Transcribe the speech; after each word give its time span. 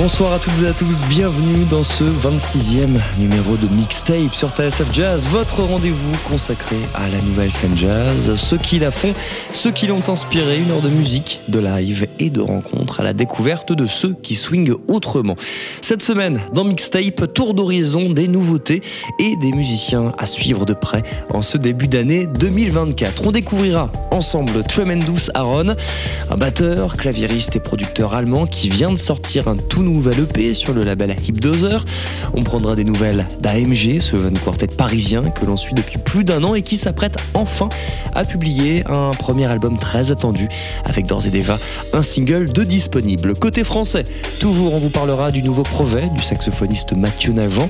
Bonsoir 0.00 0.32
à 0.32 0.38
toutes 0.38 0.62
et 0.62 0.66
à 0.66 0.72
tous, 0.72 1.04
bienvenue 1.10 1.66
dans 1.66 1.84
ce 1.84 2.04
26e 2.04 2.98
numéro 3.18 3.58
de 3.58 3.68
Mixtape 3.68 4.34
sur 4.34 4.48
TSF 4.48 4.90
Jazz, 4.94 5.28
votre 5.28 5.62
rendez-vous 5.62 6.16
consacré 6.26 6.76
à 6.94 7.10
la 7.10 7.20
nouvelle 7.20 7.50
scène 7.50 7.76
jazz, 7.76 8.34
ceux 8.34 8.56
qui 8.56 8.78
la 8.78 8.92
font, 8.92 9.12
ceux 9.52 9.70
qui 9.70 9.86
l'ont 9.88 10.02
inspiré, 10.08 10.58
une 10.58 10.70
heure 10.70 10.80
de 10.80 10.88
musique, 10.88 11.42
de 11.48 11.58
live 11.58 12.08
et 12.20 12.30
de 12.30 12.40
rencontres 12.40 13.00
à 13.00 13.02
la 13.02 13.12
découverte 13.12 13.72
de 13.72 13.86
ceux 13.86 14.14
qui 14.22 14.34
swingent 14.34 14.76
autrement. 14.88 15.36
Cette 15.80 16.02
semaine, 16.02 16.40
dans 16.54 16.64
Mixtape, 16.64 17.32
tour 17.32 17.54
d'horizon 17.54 18.10
des 18.10 18.28
nouveautés 18.28 18.82
et 19.18 19.36
des 19.36 19.52
musiciens 19.52 20.12
à 20.18 20.26
suivre 20.26 20.66
de 20.66 20.74
près 20.74 21.02
en 21.32 21.42
ce 21.42 21.58
début 21.58 21.88
d'année 21.88 22.26
2024. 22.26 23.26
On 23.26 23.32
découvrira 23.32 23.90
ensemble 24.10 24.62
Tremendous 24.64 25.30
Aaron, 25.34 25.74
un 26.30 26.36
batteur, 26.36 26.96
claviériste 26.96 27.56
et 27.56 27.60
producteur 27.60 28.14
allemand 28.14 28.46
qui 28.46 28.68
vient 28.68 28.92
de 28.92 28.98
sortir 28.98 29.48
un 29.48 29.56
tout 29.56 29.82
nouvel 29.82 30.20
EP 30.20 30.54
sur 30.54 30.74
le 30.74 30.84
label 30.84 31.16
Hipdozer. 31.26 31.84
On 32.34 32.42
prendra 32.42 32.76
des 32.76 32.84
nouvelles 32.84 33.26
d'AMG, 33.40 34.00
ce 34.00 34.20
jeune 34.20 34.38
quartet 34.38 34.66
parisien 34.66 35.22
que 35.22 35.46
l'on 35.46 35.56
suit 35.56 35.74
depuis 35.74 35.98
plus 35.98 36.24
d'un 36.24 36.44
an 36.44 36.54
et 36.54 36.62
qui 36.62 36.76
s'apprête 36.76 37.16
enfin 37.34 37.68
à 38.14 38.24
publier 38.24 38.84
un 38.86 39.10
premier 39.12 39.46
album 39.46 39.78
très 39.78 40.10
attendu 40.10 40.48
avec 40.84 41.06
d'ores 41.06 41.26
et 41.26 41.30
déjà 41.30 41.58
un 41.92 42.02
single 42.10 42.52
de 42.52 42.64
disponible. 42.64 43.34
Côté 43.34 43.62
français, 43.62 44.02
toujours 44.40 44.74
on 44.74 44.78
vous 44.78 44.90
parlera 44.90 45.30
du 45.30 45.44
nouveau 45.44 45.62
projet 45.62 46.08
du 46.08 46.24
saxophoniste 46.24 46.92
Mathieu 46.92 47.32
Nagent, 47.32 47.68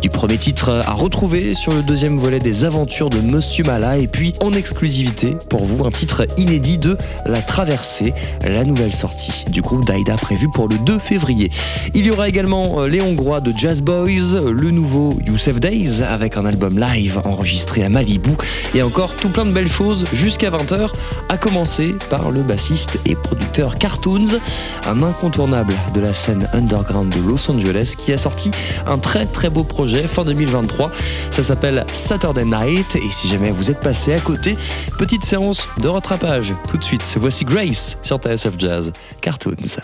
du 0.00 0.08
premier 0.08 0.38
titre 0.38 0.70
à 0.86 0.92
retrouver 0.92 1.52
sur 1.52 1.74
le 1.74 1.82
deuxième 1.82 2.16
volet 2.16 2.40
des 2.40 2.64
aventures 2.64 3.10
de 3.10 3.18
Monsieur 3.18 3.64
Mala 3.64 3.98
et 3.98 4.08
puis 4.08 4.32
en 4.40 4.54
exclusivité 4.54 5.36
pour 5.50 5.66
vous 5.66 5.84
un 5.84 5.90
titre 5.90 6.26
inédit 6.38 6.78
de 6.78 6.96
La 7.26 7.42
Traversée, 7.42 8.14
la 8.40 8.64
nouvelle 8.64 8.94
sortie 8.94 9.44
du 9.50 9.60
groupe 9.60 9.84
Daida 9.84 10.16
prévue 10.16 10.48
pour 10.48 10.68
le 10.68 10.78
2 10.78 10.98
février. 10.98 11.50
Il 11.92 12.06
y 12.06 12.10
aura 12.10 12.30
également 12.30 12.80
euh, 12.80 12.88
les 12.88 13.02
Hongrois 13.02 13.42
de 13.42 13.52
Jazz 13.54 13.82
Boys, 13.82 14.40
le 14.40 14.70
nouveau 14.70 15.18
Youssef 15.26 15.60
Days 15.60 16.00
avec 16.02 16.38
un 16.38 16.46
album 16.46 16.78
live 16.78 17.20
enregistré 17.24 17.84
à 17.84 17.90
Malibu 17.90 18.30
et 18.74 18.80
encore 18.80 19.14
tout 19.16 19.28
plein 19.28 19.44
de 19.44 19.52
belles 19.52 19.68
choses 19.68 20.06
jusqu'à 20.14 20.48
20h, 20.48 20.88
à 21.28 21.36
commencer 21.36 21.94
par 22.08 22.30
le 22.30 22.40
bassiste 22.40 22.98
et 23.04 23.14
producteur 23.16 23.76
Cartoons, 23.82 24.38
un 24.86 25.02
incontournable 25.02 25.74
de 25.92 26.00
la 26.00 26.14
scène 26.14 26.48
underground 26.52 27.12
de 27.12 27.20
Los 27.20 27.50
Angeles 27.50 27.94
qui 27.98 28.12
a 28.12 28.16
sorti 28.18 28.52
un 28.86 28.96
très 28.96 29.26
très 29.26 29.50
beau 29.50 29.64
projet 29.64 30.06
fin 30.06 30.24
2023. 30.24 30.92
Ça 31.32 31.42
s'appelle 31.42 31.84
Saturday 31.90 32.44
Night 32.44 32.94
et 32.94 33.10
si 33.10 33.26
jamais 33.26 33.50
vous 33.50 33.72
êtes 33.72 33.80
passé 33.80 34.14
à 34.14 34.20
côté, 34.20 34.56
petite 34.98 35.24
séance 35.24 35.66
de 35.78 35.88
rattrapage. 35.88 36.54
Tout 36.68 36.76
de 36.76 36.84
suite, 36.84 37.02
voici 37.18 37.44
Grace 37.44 37.98
sur 38.02 38.18
TSF 38.18 38.54
Jazz, 38.56 38.92
Cartoons. 39.20 39.80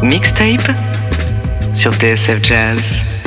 Mixtape 0.00 0.70
sur 1.72 1.92
TSF 1.94 2.44
Jazz. 2.44 3.17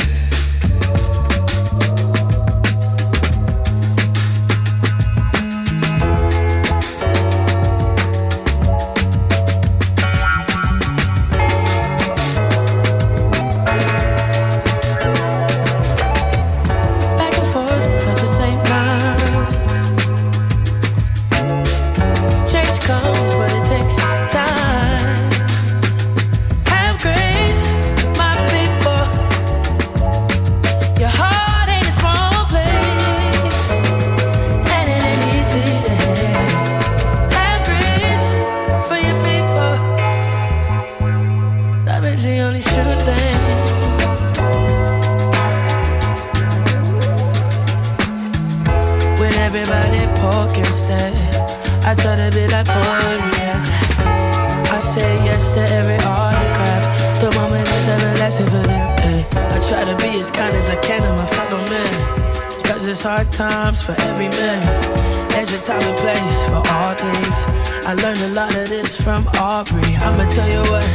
Everlasting 58.42 58.48
for 58.48 58.68
them. 58.68 59.00
eh. 59.00 59.24
I 59.56 59.60
try 59.68 59.84
to 59.84 59.96
be 59.98 60.20
as 60.20 60.32
kind 60.32 60.54
as 60.56 60.70
I 60.70 60.76
can 60.82 61.02
to 61.02 61.14
my 61.14 61.26
fellow 61.26 61.62
men. 61.70 62.64
Cause 62.64 62.86
it's 62.86 63.02
hard 63.02 63.32
times 63.32 63.82
for 63.82 63.96
every 64.02 64.30
man. 64.30 65.30
There's 65.30 65.52
a 65.54 65.62
time 65.62 65.82
and 65.82 65.98
place 65.98 66.44
for 66.50 66.62
all 66.72 66.94
things. 66.96 67.40
I 67.86 67.96
learned 67.96 68.22
a 68.22 68.30
lot 68.30 68.56
of 68.56 68.70
this 68.70 69.00
from 69.00 69.28
Aubrey. 69.38 69.96
I'ma 69.98 70.26
tell 70.30 70.50
you 70.50 70.62
what. 70.72 70.86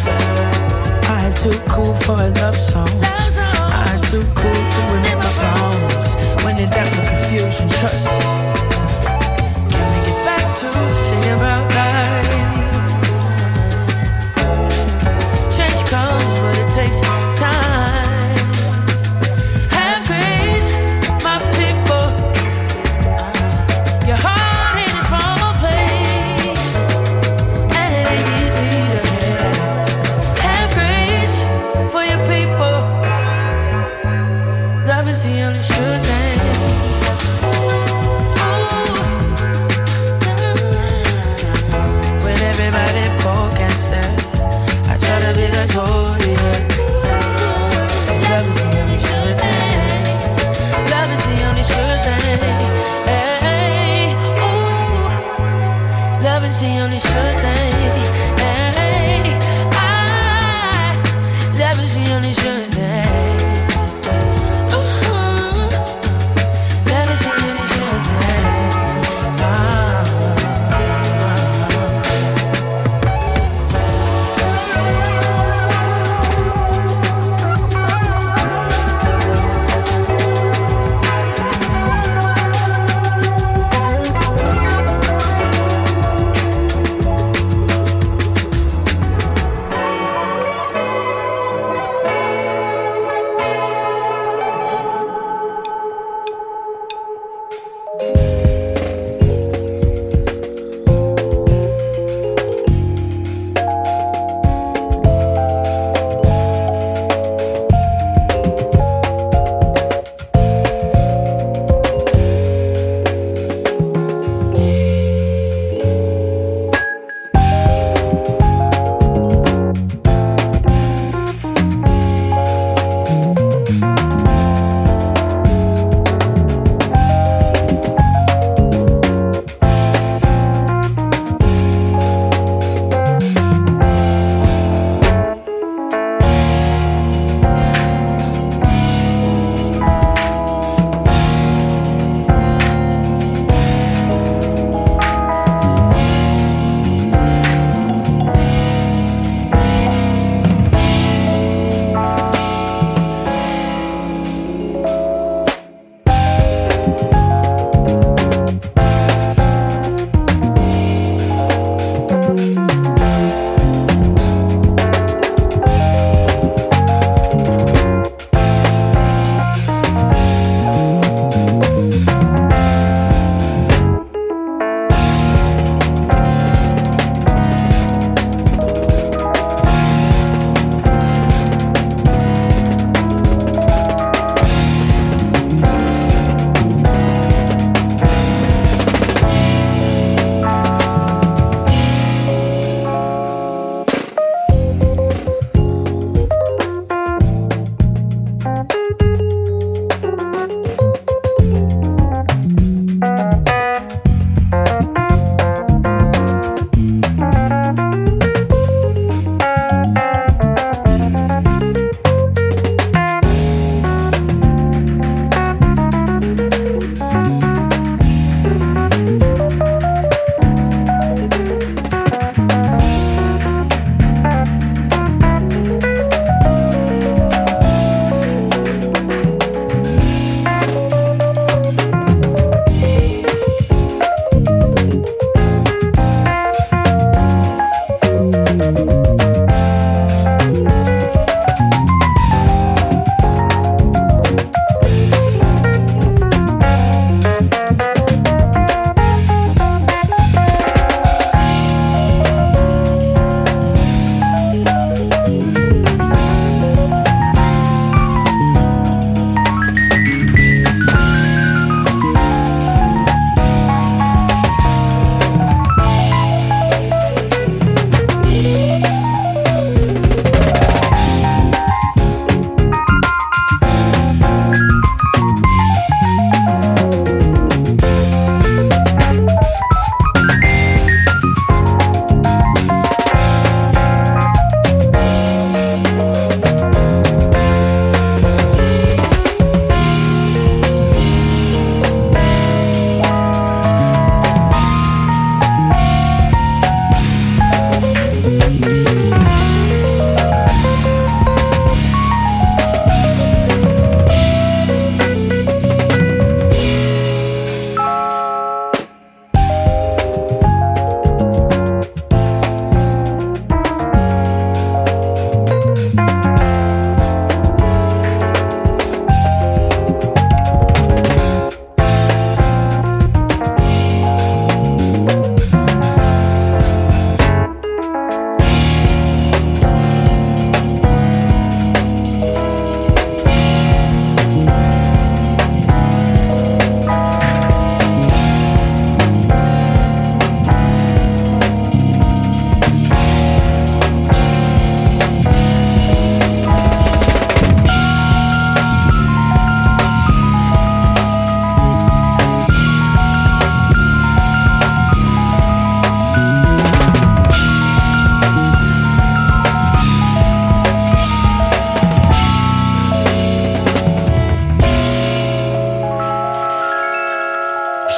I 1.09 1.27
ain't 1.27 1.37
too 1.37 1.59
cool 1.69 1.95
for 1.97 2.13
a 2.15 2.29
love 2.41 2.57
song. 2.57 2.89
I 3.03 3.95
ain't 3.95 4.05
too 4.05 4.23
cool 4.35 4.55
to 4.55 4.81
admit 4.95 5.19
my 5.19 5.33
wrongs. 5.43 6.45
When 6.45 6.59
in 6.59 6.71
doubt, 6.71 6.93
confusion, 6.93 7.69
trust. 7.69 8.36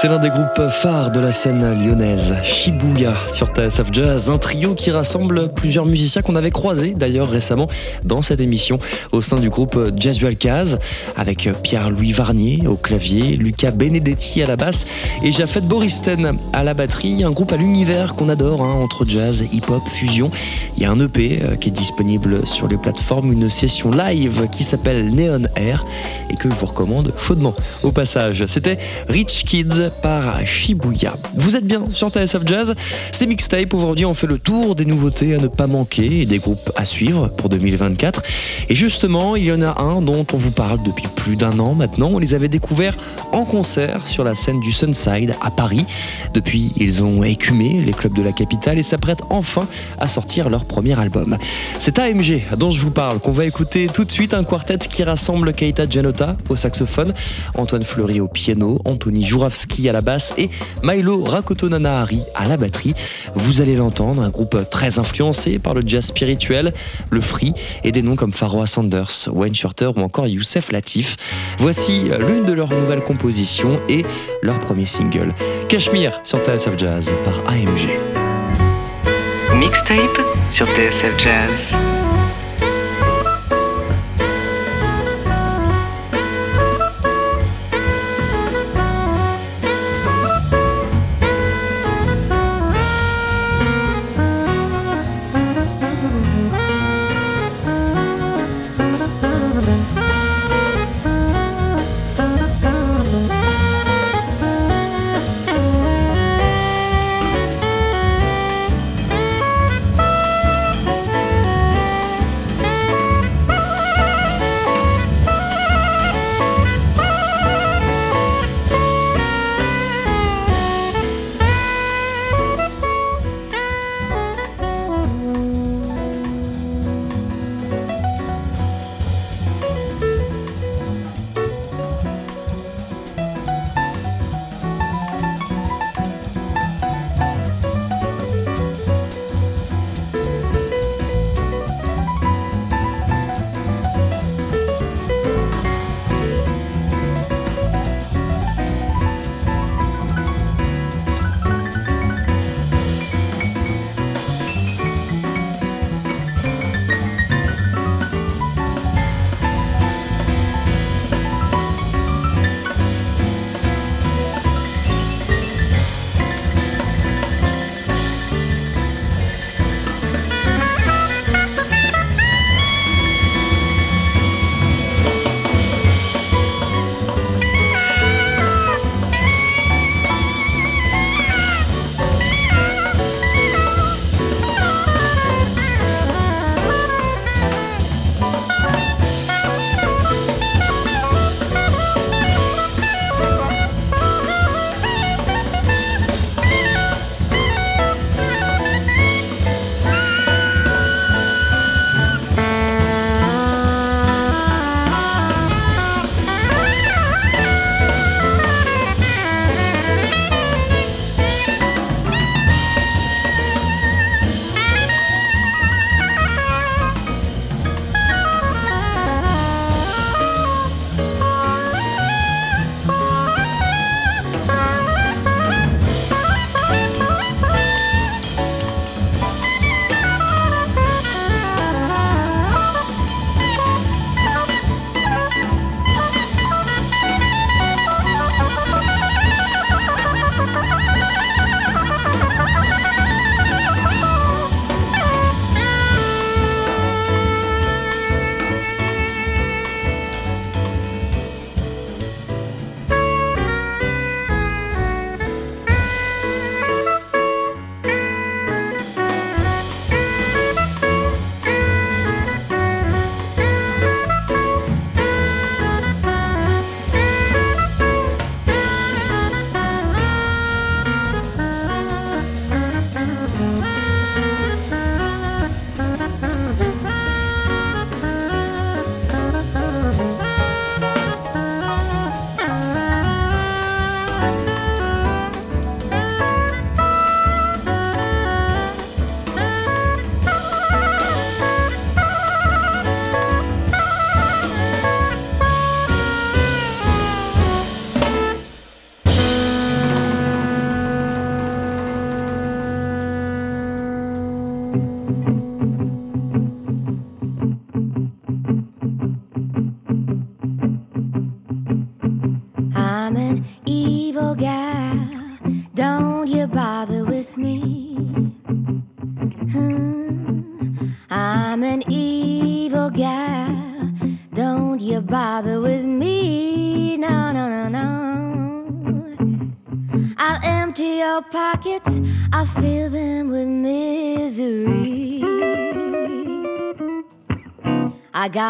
C'est 0.01 0.07
l'un 0.07 0.21
des 0.21 0.31
groupes 0.31 0.69
phares 0.71 1.11
de 1.11 1.19
la 1.19 1.33
scène 1.33 1.75
lyonnaise, 1.75 2.37
Shibuya 2.45 3.15
sur 3.33 3.49
TSF 3.49 3.89
Jazz, 3.91 4.31
un 4.31 4.39
trio 4.39 4.75
qui 4.75 4.93
rassemble 4.93 5.53
plusieurs 5.53 5.87
musiciens 5.87 6.23
qu'on 6.23 6.37
avait 6.37 6.53
croisés 6.53 6.95
d'ailleurs 6.97 7.29
récemment 7.29 7.67
dans 8.05 8.23
cette 8.23 8.39
émission 8.39 8.79
au 9.11 9.23
sein 9.23 9.41
du 9.41 9.51
groupe 9.51 9.77
Jazz 9.97 10.21
Caz, 10.39 10.79
avec 11.17 11.49
Pierre-Louis 11.65 12.13
Varnier 12.13 12.63
au 12.69 12.77
clavier, 12.77 13.37
Lucas 13.37 13.73
Benedetti 13.73 14.41
à 14.41 14.47
la 14.47 14.55
basse 14.55 14.87
et 15.25 15.33
Jafet 15.33 15.63
Boristen 15.63 16.39
à 16.53 16.63
la 16.63 16.75
batterie, 16.75 17.25
un 17.25 17.33
groupe 17.33 17.53
à 17.53 17.57
l'univers 17.57 18.15
qu'on 18.15 18.29
adore 18.29 18.63
hein, 18.63 18.75
entre 18.75 19.05
jazz, 19.05 19.47
hip-hop, 19.53 19.83
fusion. 19.89 20.31
Il 20.77 20.85
y 20.85 20.87
a 20.87 20.93
un 20.93 21.01
EP 21.01 21.41
euh, 21.43 21.57
qui 21.57 21.71
est 21.71 21.73
disponible 21.73 22.47
sur 22.47 22.69
les 22.69 22.77
plateformes, 22.77 23.33
une 23.33 23.51
session 23.51 23.91
live 23.91 24.47
qui 24.53 24.63
s'appelle 24.63 25.13
Neon 25.13 25.49
Air 25.57 25.85
et 26.31 26.37
que 26.37 26.49
je 26.49 26.55
vous 26.55 26.67
recommande 26.67 27.13
chaudement 27.19 27.57
au 27.83 27.91
passage. 27.91 28.47
C'était 28.47 28.79
Rich 29.09 29.43
Kids 29.45 29.88
par 29.91 30.47
Shibuya. 30.47 31.17
Vous 31.37 31.57
êtes 31.57 31.67
bien 31.67 31.85
sur 31.93 32.09
TSF 32.09 32.43
Jazz, 32.47 32.75
c'est 33.13 33.27
Mixtape. 33.27 33.73
Aujourd'hui, 33.75 34.05
on 34.05 34.15
fait 34.15 34.27
le 34.27 34.39
tour 34.39 34.75
des 34.75 34.85
nouveautés 34.85 35.35
à 35.35 35.39
ne 35.39 35.49
pas 35.49 35.67
manquer 35.67 36.23
et 36.23 36.27
des 36.27 36.39
groupes 36.39 36.73
à 36.77 36.85
suivre 36.85 37.29
pour 37.29 37.49
2024. 37.49 38.23
Et 38.69 38.75
justement, 38.75 39.37
il 39.37 39.45
y 39.45 39.53
en 39.53 39.63
a 39.63 39.81
un 39.81 40.03
dont 40.03 40.27
on 40.33 40.37
vous 40.37 40.51
parle 40.51 40.83
depuis 40.83 41.07
plus 41.15 41.37
d'un 41.37 41.59
an 41.59 41.75
maintenant. 41.75 42.11
On 42.13 42.19
les 42.19 42.35
avait 42.35 42.49
découverts 42.49 42.97
en 43.33 43.45
concert 43.45 44.07
sur 44.07 44.25
la 44.25 44.35
scène 44.35 44.61
du 44.61 44.73
Sunside 44.73 45.35
à 45.41 45.51
Paris. 45.51 45.85
Depuis, 46.35 46.73
ils 46.77 47.03
ont 47.03 47.23
écumé 47.23 47.81
les 47.81 47.93
clubs 47.93 48.13
de 48.13 48.23
la 48.23 48.33
capitale 48.33 48.79
et 48.79 48.83
s'apprêtent 48.83 49.23
enfin 49.31 49.67
à 49.99 50.09
sortir 50.09 50.51
leur 50.51 50.65
premier 50.65 50.99
album. 50.99 51.37
C'est 51.79 51.99
AMG 51.99 52.43
dont 52.57 52.71
je 52.71 52.81
vous 52.81 52.91
parle, 52.91 53.21
qu'on 53.21 53.33
va 53.33 53.45
écouter 53.45 53.89
tout 53.93 54.05
de 54.05 54.11
suite 54.11 54.35
un 54.35 54.45
quartet 54.45 54.79
qui 54.79 55.03
rassemble 55.05 55.53
Keita 55.53 55.89
Janota 55.89 56.37
au 56.49 56.57
saxophone, 56.57 57.13
Antoine 57.55 57.85
Fleury 57.85 58.21
au 58.21 58.29
piano, 58.29 58.81
Anthony 58.85 59.25
Jouravski 59.25 59.78
à 59.87 59.93
la 59.93 60.01
basse 60.01 60.35
et 60.39 60.49
Milo 60.83 61.23
Rakotonanahari 61.25 62.25
à 62.35 62.49
la 62.49 62.57
batterie. 62.57 62.95
Vous 63.35 63.61
allez 63.61 63.77
l'entendre, 63.77 64.23
un 64.23 64.31
groupe 64.31 64.57
très 64.71 64.99
influencé 64.99 65.59
par 65.59 65.75
le 65.75 65.83
jazz 65.85 66.07
spirituel, 66.07 66.73
le 67.11 67.21
free 67.21 67.53
et 67.85 67.93
des 67.93 68.03
noms 68.03 68.17
comme 68.17 68.33
Pharoah 68.33 68.67
Sanders, 68.67 69.29
Wayne 69.33 69.55
Shorter 69.55 69.91
ou 69.95 70.01
encore 70.01 70.27
Youssef 70.27 70.73
Latif. 70.73 71.17
Voici 71.59 72.11
l'une 72.27 72.45
de 72.45 72.53
leurs 72.53 72.73
nouvelles 72.73 73.03
compositions 73.03 73.79
et 73.89 74.05
leur 74.43 74.59
premier 74.61 74.87
single, 74.87 75.35
Cashmere 75.69 76.21
sur 76.25 76.39
TSF 76.39 76.79
Jazz 76.79 77.15
par 77.25 77.47
AMG. 77.47 77.91
Mixtape 79.55 80.21
sur 80.49 80.67
TSF 80.67 81.15
Jazz. 81.19 81.88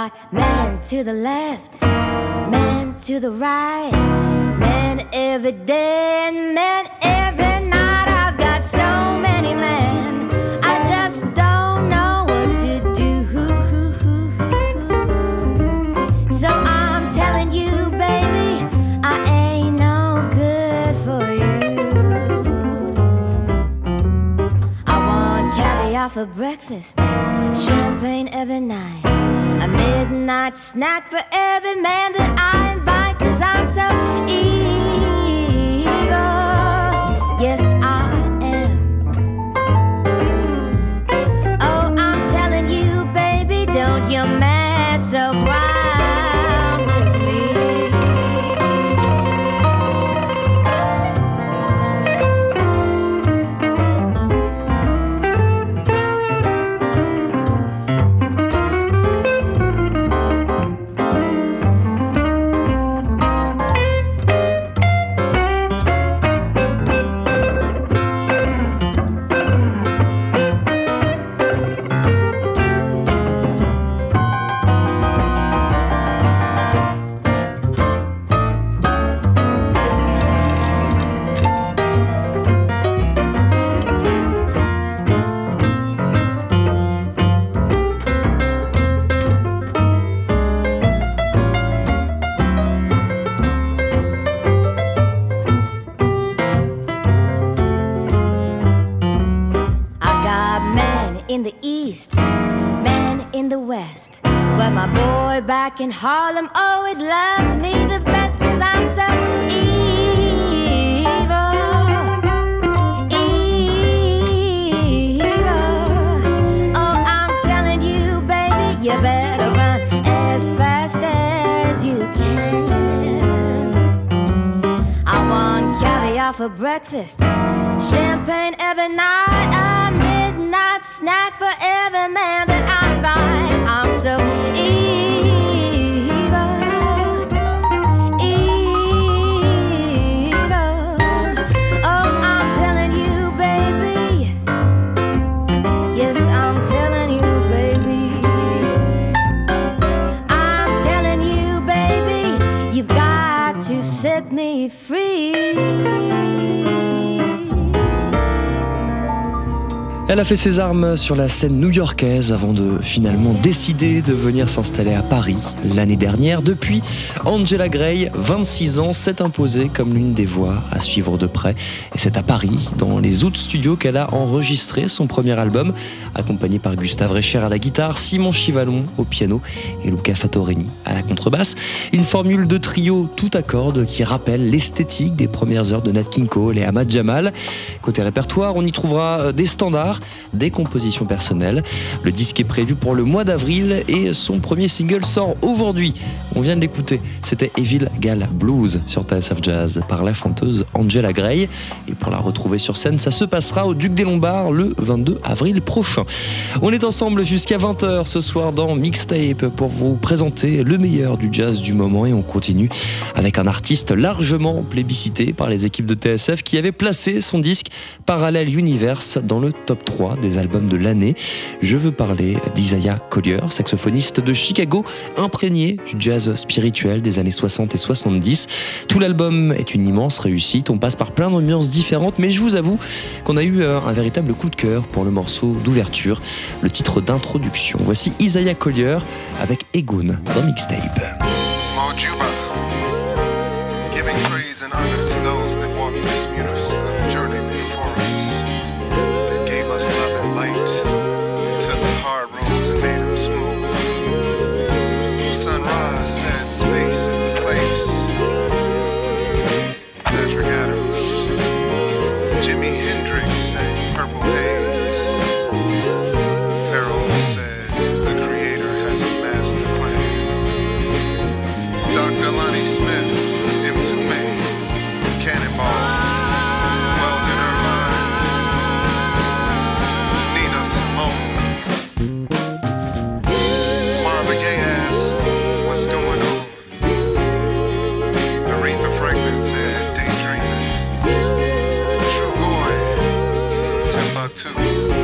Got 0.09 0.33
men 0.33 0.81
to 0.83 1.05
the 1.05 1.12
left, 1.12 1.83
men 1.83 2.99
to 3.00 3.21
the 3.21 3.31
right, 3.31 3.93
men 4.59 5.07
every 5.12 5.53
day 5.53 6.29
and 6.29 6.55
men 6.55 6.88
for 26.19 26.27
breakfast, 26.27 26.99
champagne 26.99 28.29
every 28.33 28.59
night. 28.59 29.05
A 29.63 29.69
midnight 29.69 30.57
snack 30.57 31.09
for 31.09 31.23
every 31.31 31.77
man 31.81 32.13
that 32.13 32.35
I 32.37 32.73
invite, 32.73 33.21
cause 33.21 33.41
I'm 33.41 33.69
so 33.69 33.87
evil. 34.27 34.59
Yes, 37.41 37.63
back 105.49 105.80
in 105.80 105.90
Harlem 105.90 106.50
always 106.54 106.99
loves 106.99 107.54
me 107.57 107.73
the 107.87 108.00
best 108.04 108.38
cause 108.38 108.61
I'm 108.61 108.87
so 108.99 109.07
evil. 109.49 109.88
Evil. 115.09 115.37
Oh, 116.76 116.95
I'm 117.16 117.30
telling 117.42 117.80
you, 117.83 118.21
baby, 118.23 118.68
you 118.85 119.00
better 119.00 119.50
run 119.61 119.80
as 120.04 120.50
fast 120.50 120.97
as 120.97 121.84
you 121.84 121.99
can. 122.19 122.78
I 125.06 125.19
want 125.30 125.80
caviar 125.80 126.32
for 126.32 126.49
breakfast, 126.49 127.21
champagne 127.91 128.56
every 128.58 128.89
night, 128.89 129.49
a 129.65 129.93
midnight 129.93 130.82
snack 130.82 131.39
for 131.39 131.54
every 131.60 132.08
man 132.13 132.48
Elle 160.10 160.21
a 160.21 160.25
fait 160.25 160.36
ses 160.36 160.58
armes 160.58 160.97
sur 160.97 161.14
la 161.14 161.28
scène 161.28 161.60
new-yorkaise 161.60 162.32
avant 162.32 162.54
de 162.54 162.78
finalement 162.80 163.34
décider 163.34 164.00
de 164.00 164.14
venir 164.14 164.49
s'installer 164.49 164.94
à 164.94 165.02
Paris 165.02 165.36
l'année 165.62 165.97
dernière. 165.97 166.40
Depuis, 166.40 166.80
Angela 167.26 167.68
Gray, 167.68 168.10
26 168.14 168.78
ans, 168.78 168.94
s'est 168.94 169.21
imposée 169.21 169.68
comme 169.68 169.92
l'une 169.92 170.14
des 170.14 170.25
voix 170.25 170.62
à 170.71 170.80
suivre 170.80 171.18
de 171.18 171.26
près. 171.26 171.54
Et 171.94 171.99
c'est 171.99 172.16
à 172.16 172.23
Paris, 172.23 172.71
dans 172.78 173.00
les 173.00 173.25
autres 173.25 173.38
studios, 173.38 173.76
qu'elle 173.76 173.99
a 173.99 174.14
enregistré 174.14 174.88
son 174.88 175.06
premier 175.06 175.38
album, 175.38 175.75
accompagnée 176.14 176.58
par 176.58 176.75
Gustave 176.75 177.12
Recher 177.12 177.40
à 177.40 177.50
la 177.50 177.58
guitare, 177.58 177.99
Simon 177.99 178.32
Chivalon 178.32 178.86
au 178.97 179.04
piano 179.04 179.42
et 179.84 179.90
Luca 179.90 180.14
Fattorini 180.14 180.71
à 180.86 180.94
la 180.94 181.02
contrebasse. 181.02 181.54
Une 181.92 182.04
formule 182.04 182.47
de 182.47 182.56
trio 182.56 183.10
tout 183.14 183.30
à 183.34 183.42
cordes 183.42 183.84
qui 183.84 184.04
rappelle 184.04 184.49
l'esthétique 184.49 185.16
des 185.16 185.28
premières 185.28 185.75
heures 185.75 185.82
de 185.82 185.92
Nat 185.92 186.04
King 186.04 186.28
Cole 186.28 186.56
et 186.56 186.64
Ahmad 186.64 186.90
Jamal. 186.90 187.34
Côté 187.82 188.00
répertoire, 188.00 188.56
on 188.56 188.64
y 188.64 188.73
trouvera 188.73 189.34
des 189.34 189.44
standards 189.44 189.98
des 190.32 190.50
compositions 190.50 191.06
personnelles. 191.06 191.63
Le 192.02 192.13
disque 192.13 192.41
est 192.41 192.45
prévu 192.45 192.75
pour 192.75 192.95
le 192.95 193.04
mois 193.04 193.25
d'avril 193.25 193.84
et 193.89 194.13
son 194.13 194.41
premier 194.41 194.69
single 194.69 195.04
sort 195.04 195.34
aujourd'hui. 195.43 195.95
On 196.34 196.41
vient 196.41 196.56
de 196.56 196.61
l'écouter, 196.61 197.00
c'était 197.23 197.50
Evil 197.56 197.89
Gal 198.00 198.28
Blues 198.32 198.80
sur 198.87 199.02
TSF 199.02 199.39
Jazz 199.43 199.80
par 199.89 200.02
la 200.02 200.15
chanteuse 200.15 200.65
Angela 200.75 201.13
Gray. 201.13 201.49
Et 201.89 201.95
pour 201.95 202.11
la 202.11 202.19
retrouver 202.19 202.58
sur 202.58 202.76
scène, 202.76 202.99
ça 202.99 203.11
se 203.11 203.25
passera 203.25 203.67
au 203.67 203.75
Duc 203.75 203.95
des 203.95 204.04
Lombards 204.04 204.52
le 204.52 204.75
22 204.78 205.19
avril 205.25 205.63
prochain. 205.63 206.04
On 206.63 206.71
est 206.71 206.84
ensemble 206.84 207.25
jusqu'à 207.25 207.58
20h 207.58 208.04
ce 208.04 208.21
soir 208.21 208.52
dans 208.52 208.75
Mixtape 208.75 209.49
pour 209.49 209.69
vous 209.69 209.97
présenter 209.97 210.63
le 210.63 210.78
meilleur 210.78 211.19
du 211.19 211.28
jazz 211.30 211.61
du 211.61 211.73
moment 211.73 212.06
et 212.06 212.13
on 212.13 212.23
continue 212.23 212.69
avec 213.15 213.39
un 213.39 213.47
artiste 213.47 213.91
largement 213.91 214.63
plébiscité 214.63 215.32
par 215.32 215.49
les 215.49 215.67
équipes 215.67 215.87
de 215.87 215.95
TSF 215.95 216.43
qui 216.43 216.58
avait 216.58 216.73
placé 216.73 217.21
son 217.21 217.39
disque 217.39 217.69
Parallel 218.06 218.56
Universe 218.56 219.19
dans 219.23 219.41
le 219.41 219.52
top 219.52 219.88
des 220.21 220.39
albums 220.39 220.69
de 220.69 220.77
l'année. 220.77 221.15
Je 221.61 221.77
veux 221.77 221.91
parler 221.91 222.37
d'Isaiah 222.55 222.99
Collier, 223.11 223.39
saxophoniste 223.51 224.21
de 224.21 224.33
Chicago, 224.33 224.85
imprégné 225.17 225.77
du 225.87 225.97
jazz 225.99 226.35
spirituel 226.35 227.01
des 227.01 227.19
années 227.19 227.31
60 227.31 227.75
et 227.75 227.79
70. 227.79 228.85
Tout 228.89 228.99
l'album 228.99 229.53
est 229.53 229.75
une 229.75 229.87
immense 229.87 230.19
réussite, 230.19 230.71
on 230.71 230.79
passe 230.79 230.97
par 230.97 231.13
plein 231.13 231.31
d'ambiances 231.31 231.71
différentes, 231.71 232.19
mais 232.19 232.31
je 232.31 232.41
vous 232.41 232.55
avoue 232.55 232.79
qu'on 233.25 233.37
a 233.37 233.43
eu 233.43 233.63
euh, 233.63 233.81
un 233.81 233.93
véritable 233.93 234.35
coup 234.35 234.51
de 234.51 234.57
cœur 234.57 234.87
pour 234.87 235.05
le 235.05 235.11
morceau 235.11 235.57
d'ouverture, 235.65 236.21
le 236.63 236.71
titre 236.71 237.01
d'introduction. 237.01 237.79
Voici 237.83 238.13
Isaiah 238.21 238.55
Collier 238.55 238.99
avec 239.41 239.65
Egon 239.75 240.17
dans 240.35 240.43
Mixtape. 240.45 241.01
faces. 256.78 257.27
too. 294.34 294.98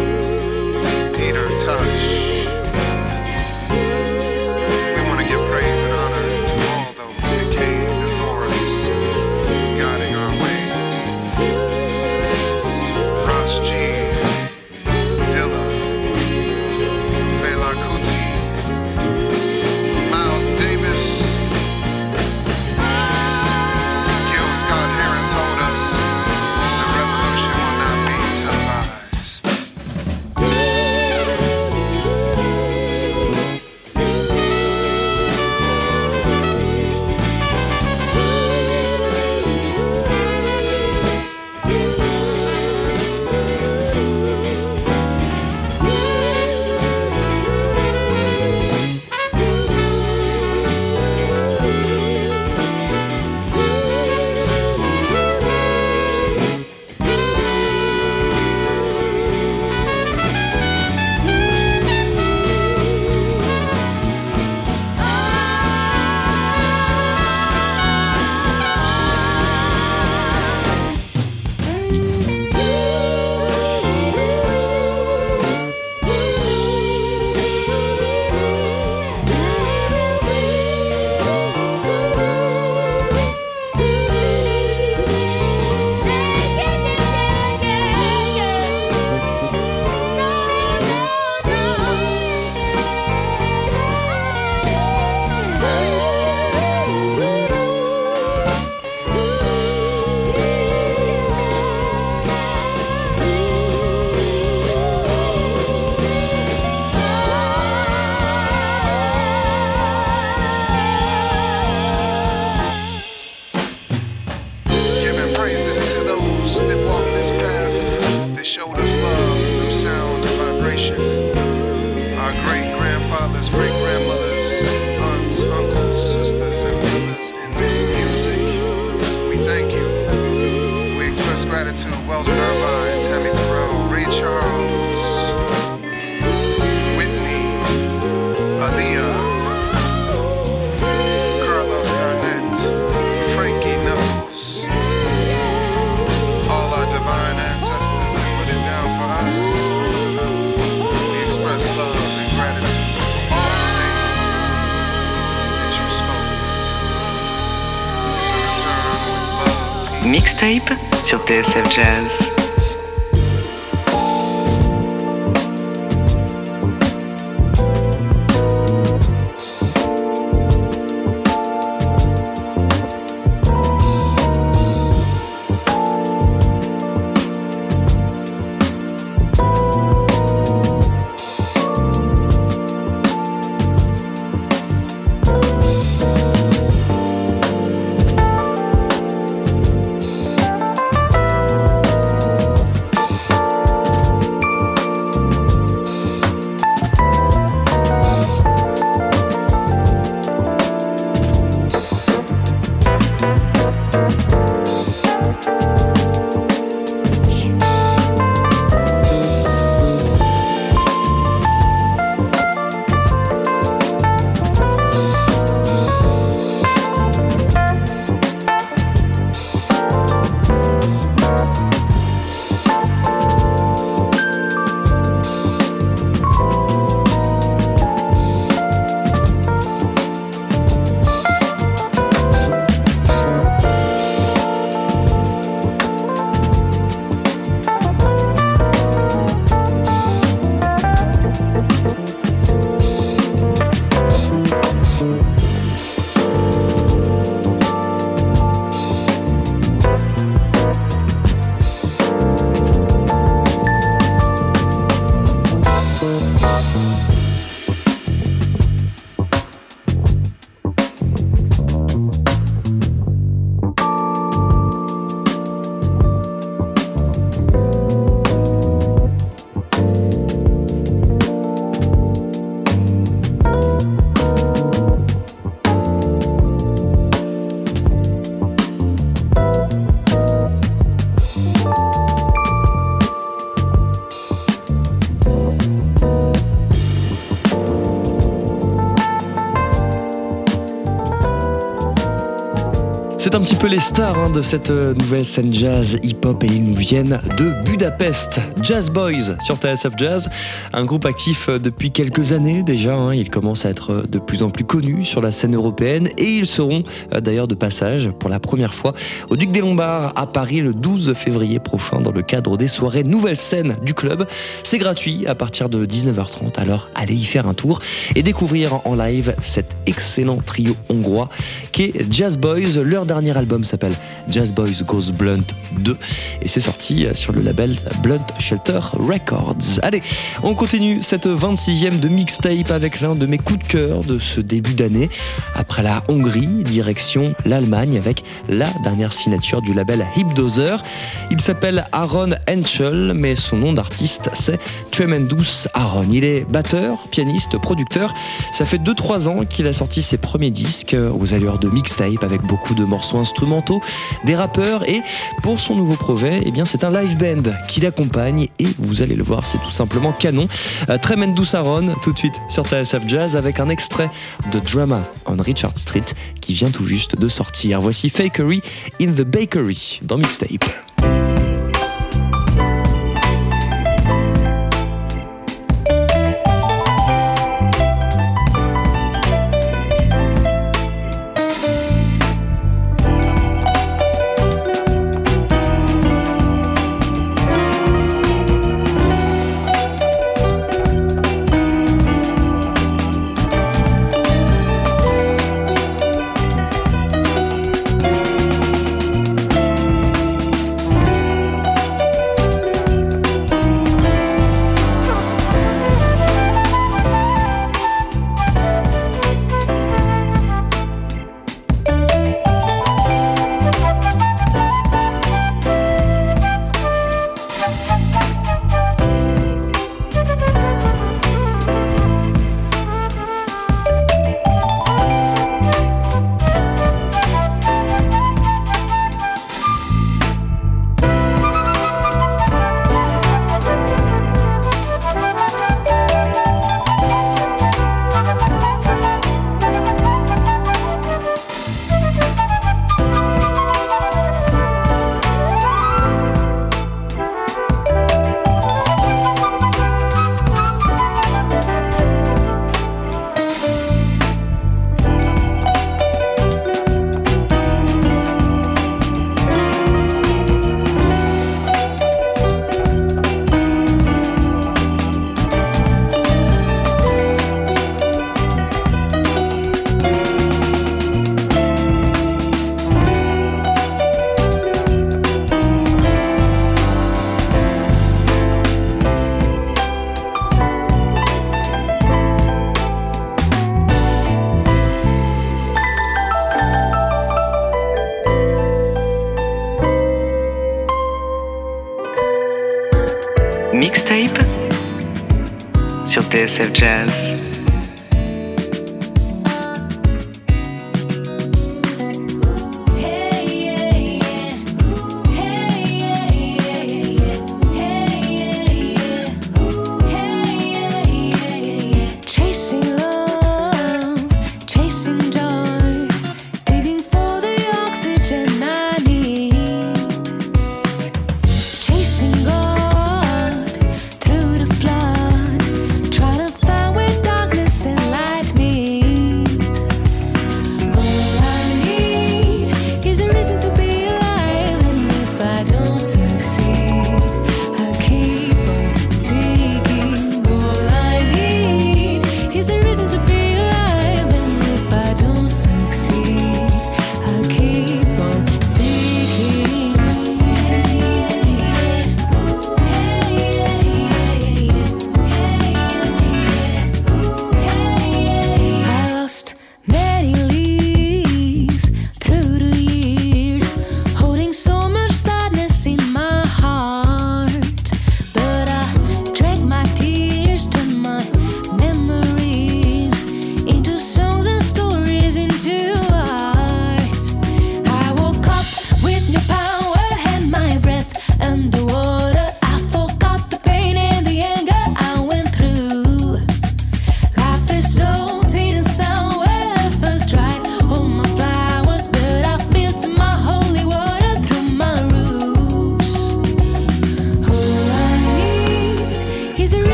Un 293.34 293.40
petit 293.40 293.56
peu 293.56 293.66
les 293.66 293.80
stars 293.80 294.16
hein, 294.16 294.30
de 294.30 294.42
cette 294.42 294.70
euh, 294.70 294.94
nouvelle 294.94 295.24
scène 295.24 295.52
jazz 295.52 295.98
hip-hop 296.04 296.44
et 296.44 296.46
ils 296.46 296.62
nous 296.62 296.76
viennent 296.76 297.18
de 297.36 297.50
Budapest. 297.64 298.40
Jazz 298.62 298.90
Boys 298.90 299.36
sur 299.40 299.56
TSF 299.56 299.90
Jazz, 299.96 300.30
un 300.72 300.84
groupe 300.84 301.04
actif 301.04 301.48
euh, 301.48 301.58
depuis 301.58 301.90
quelques 301.90 302.30
années 302.30 302.62
déjà. 302.62 302.94
hein. 302.94 303.12
Ils 303.12 303.30
commencent 303.30 303.66
à 303.66 303.70
être 303.70 303.92
euh, 303.92 304.02
de 304.08 304.20
plus 304.20 304.44
en 304.44 304.50
plus 304.50 304.62
connus 304.62 305.04
sur 305.04 305.20
la 305.20 305.32
scène 305.32 305.56
européenne 305.56 306.10
et 306.16 306.30
ils 306.30 306.46
seront 306.46 306.84
d'ailleurs 307.10 307.48
de 307.48 307.56
passage 307.56 308.08
pour 308.20 308.30
la 308.30 308.38
première 308.38 308.72
fois 308.72 308.94
au 309.28 309.36
Duc 309.36 309.50
des 309.50 309.62
Lombards 309.62 310.12
à 310.14 310.28
Paris 310.28 310.60
le 310.60 310.72
12 310.72 311.14
février 311.14 311.58
prochain 311.58 312.00
dans 312.00 312.12
le 312.12 312.22
cadre 312.22 312.56
des 312.56 312.68
soirées 312.68 313.02
Nouvelle 313.02 313.36
Scène 313.36 313.74
du 313.82 313.94
club. 313.94 314.28
C'est 314.62 314.78
gratuit 314.78 315.26
à 315.26 315.34
partir 315.34 315.68
de 315.68 315.84
19h30, 315.84 316.60
alors 316.60 316.88
allez 316.94 317.14
y 317.14 317.24
faire 317.24 317.48
un 317.48 317.54
tour 317.54 317.80
et 318.14 318.22
découvrir 318.22 318.86
en 318.86 318.94
live 318.94 319.34
cet 319.40 319.74
excellent 319.86 320.38
trio 320.44 320.76
hongrois 320.88 321.28
qu'est 321.72 321.92
Jazz 322.10 322.36
Boys. 322.38 322.80
Leur 322.84 323.06
dernier 323.06 323.23
album 323.32 323.64
s'appelle 323.64 323.94
Jazz 324.28 324.52
Boys 324.52 324.82
Goes 324.86 325.12
Blunt 325.12 325.46
2 325.78 325.96
et 326.42 326.48
c'est 326.48 326.60
sorti 326.60 327.06
sur 327.12 327.32
le 327.32 327.40
label 327.40 327.74
Blunt 328.02 328.26
Shelter 328.38 328.80
Records. 328.92 329.80
Allez, 329.82 330.02
on 330.42 330.54
continue 330.54 331.02
cette 331.02 331.26
26e 331.26 331.98
de 332.00 332.08
mixtape 332.08 332.70
avec 332.70 333.00
l'un 333.00 333.14
de 333.14 333.26
mes 333.26 333.38
coups 333.38 333.60
de 333.60 333.64
cœur 333.64 334.04
de 334.04 334.18
ce 334.18 334.40
début 334.40 334.74
d'année. 334.74 335.10
Après 335.54 335.82
la 335.82 336.02
Hongrie, 336.08 336.64
direction 336.64 337.34
l'Allemagne 337.44 337.96
avec 337.96 338.24
la 338.48 338.70
dernière 338.82 339.12
signature 339.12 339.62
du 339.62 339.74
label 339.74 340.06
Hipdozer. 340.16 340.82
Il 341.30 341.40
s'appelle 341.40 341.84
Aaron 341.92 342.30
Henschel, 342.48 343.12
mais 343.14 343.34
son 343.34 343.56
nom 343.56 343.72
d'artiste 343.72 344.30
c'est 344.32 344.58
Tremendous 344.90 345.66
Aaron. 345.74 346.06
Il 346.10 346.24
est 346.24 346.44
batteur, 346.44 347.08
pianiste, 347.10 347.58
producteur. 347.58 348.12
Ça 348.52 348.64
fait 348.64 348.78
2-3 348.78 349.28
ans 349.28 349.44
qu'il 349.44 349.66
a 349.66 349.72
sorti 349.72 350.02
ses 350.02 350.18
premiers 350.18 350.50
disques 350.50 350.96
aux 350.96 351.34
allures 351.34 351.58
de 351.58 351.68
mixtape 351.68 352.22
avec 352.22 352.42
beaucoup 352.42 352.74
de 352.74 352.84
morceaux 352.84 353.13
instrumentaux, 353.20 353.80
des 354.24 354.36
rappeurs 354.36 354.88
et 354.88 355.02
pour 355.42 355.60
son 355.60 355.74
nouveau 355.74 355.96
projet, 355.96 356.42
eh 356.44 356.50
bien 356.50 356.64
c'est 356.64 356.84
un 356.84 356.90
live 356.90 357.16
band 357.16 357.52
qui 357.68 357.80
l'accompagne 357.80 358.48
et 358.58 358.68
vous 358.78 359.02
allez 359.02 359.14
le 359.14 359.24
voir, 359.24 359.44
c'est 359.44 359.58
tout 359.58 359.70
simplement 359.70 360.12
canon. 360.12 360.48
Euh, 360.88 360.98
Tremendous 360.98 361.54
Aaron, 361.54 361.94
tout 362.02 362.12
de 362.12 362.18
suite 362.18 362.40
sur 362.48 362.66
TSF 362.66 363.06
Jazz 363.06 363.36
avec 363.36 363.60
un 363.60 363.68
extrait 363.68 364.10
de 364.52 364.60
Drama 364.60 365.02
on 365.26 365.36
Richard 365.36 365.76
Street 365.76 366.04
qui 366.40 366.54
vient 366.54 366.70
tout 366.70 366.86
juste 366.86 367.18
de 367.18 367.28
sortir. 367.28 367.80
Voici 367.80 368.10
Fakery 368.10 368.60
in 369.00 369.12
the 369.12 369.22
Bakery 369.22 370.00
dans 370.02 370.18
Mixtape. 370.18 370.93
Sur 496.54 496.64
TSF 496.64 496.72
Jazz. 496.72 497.23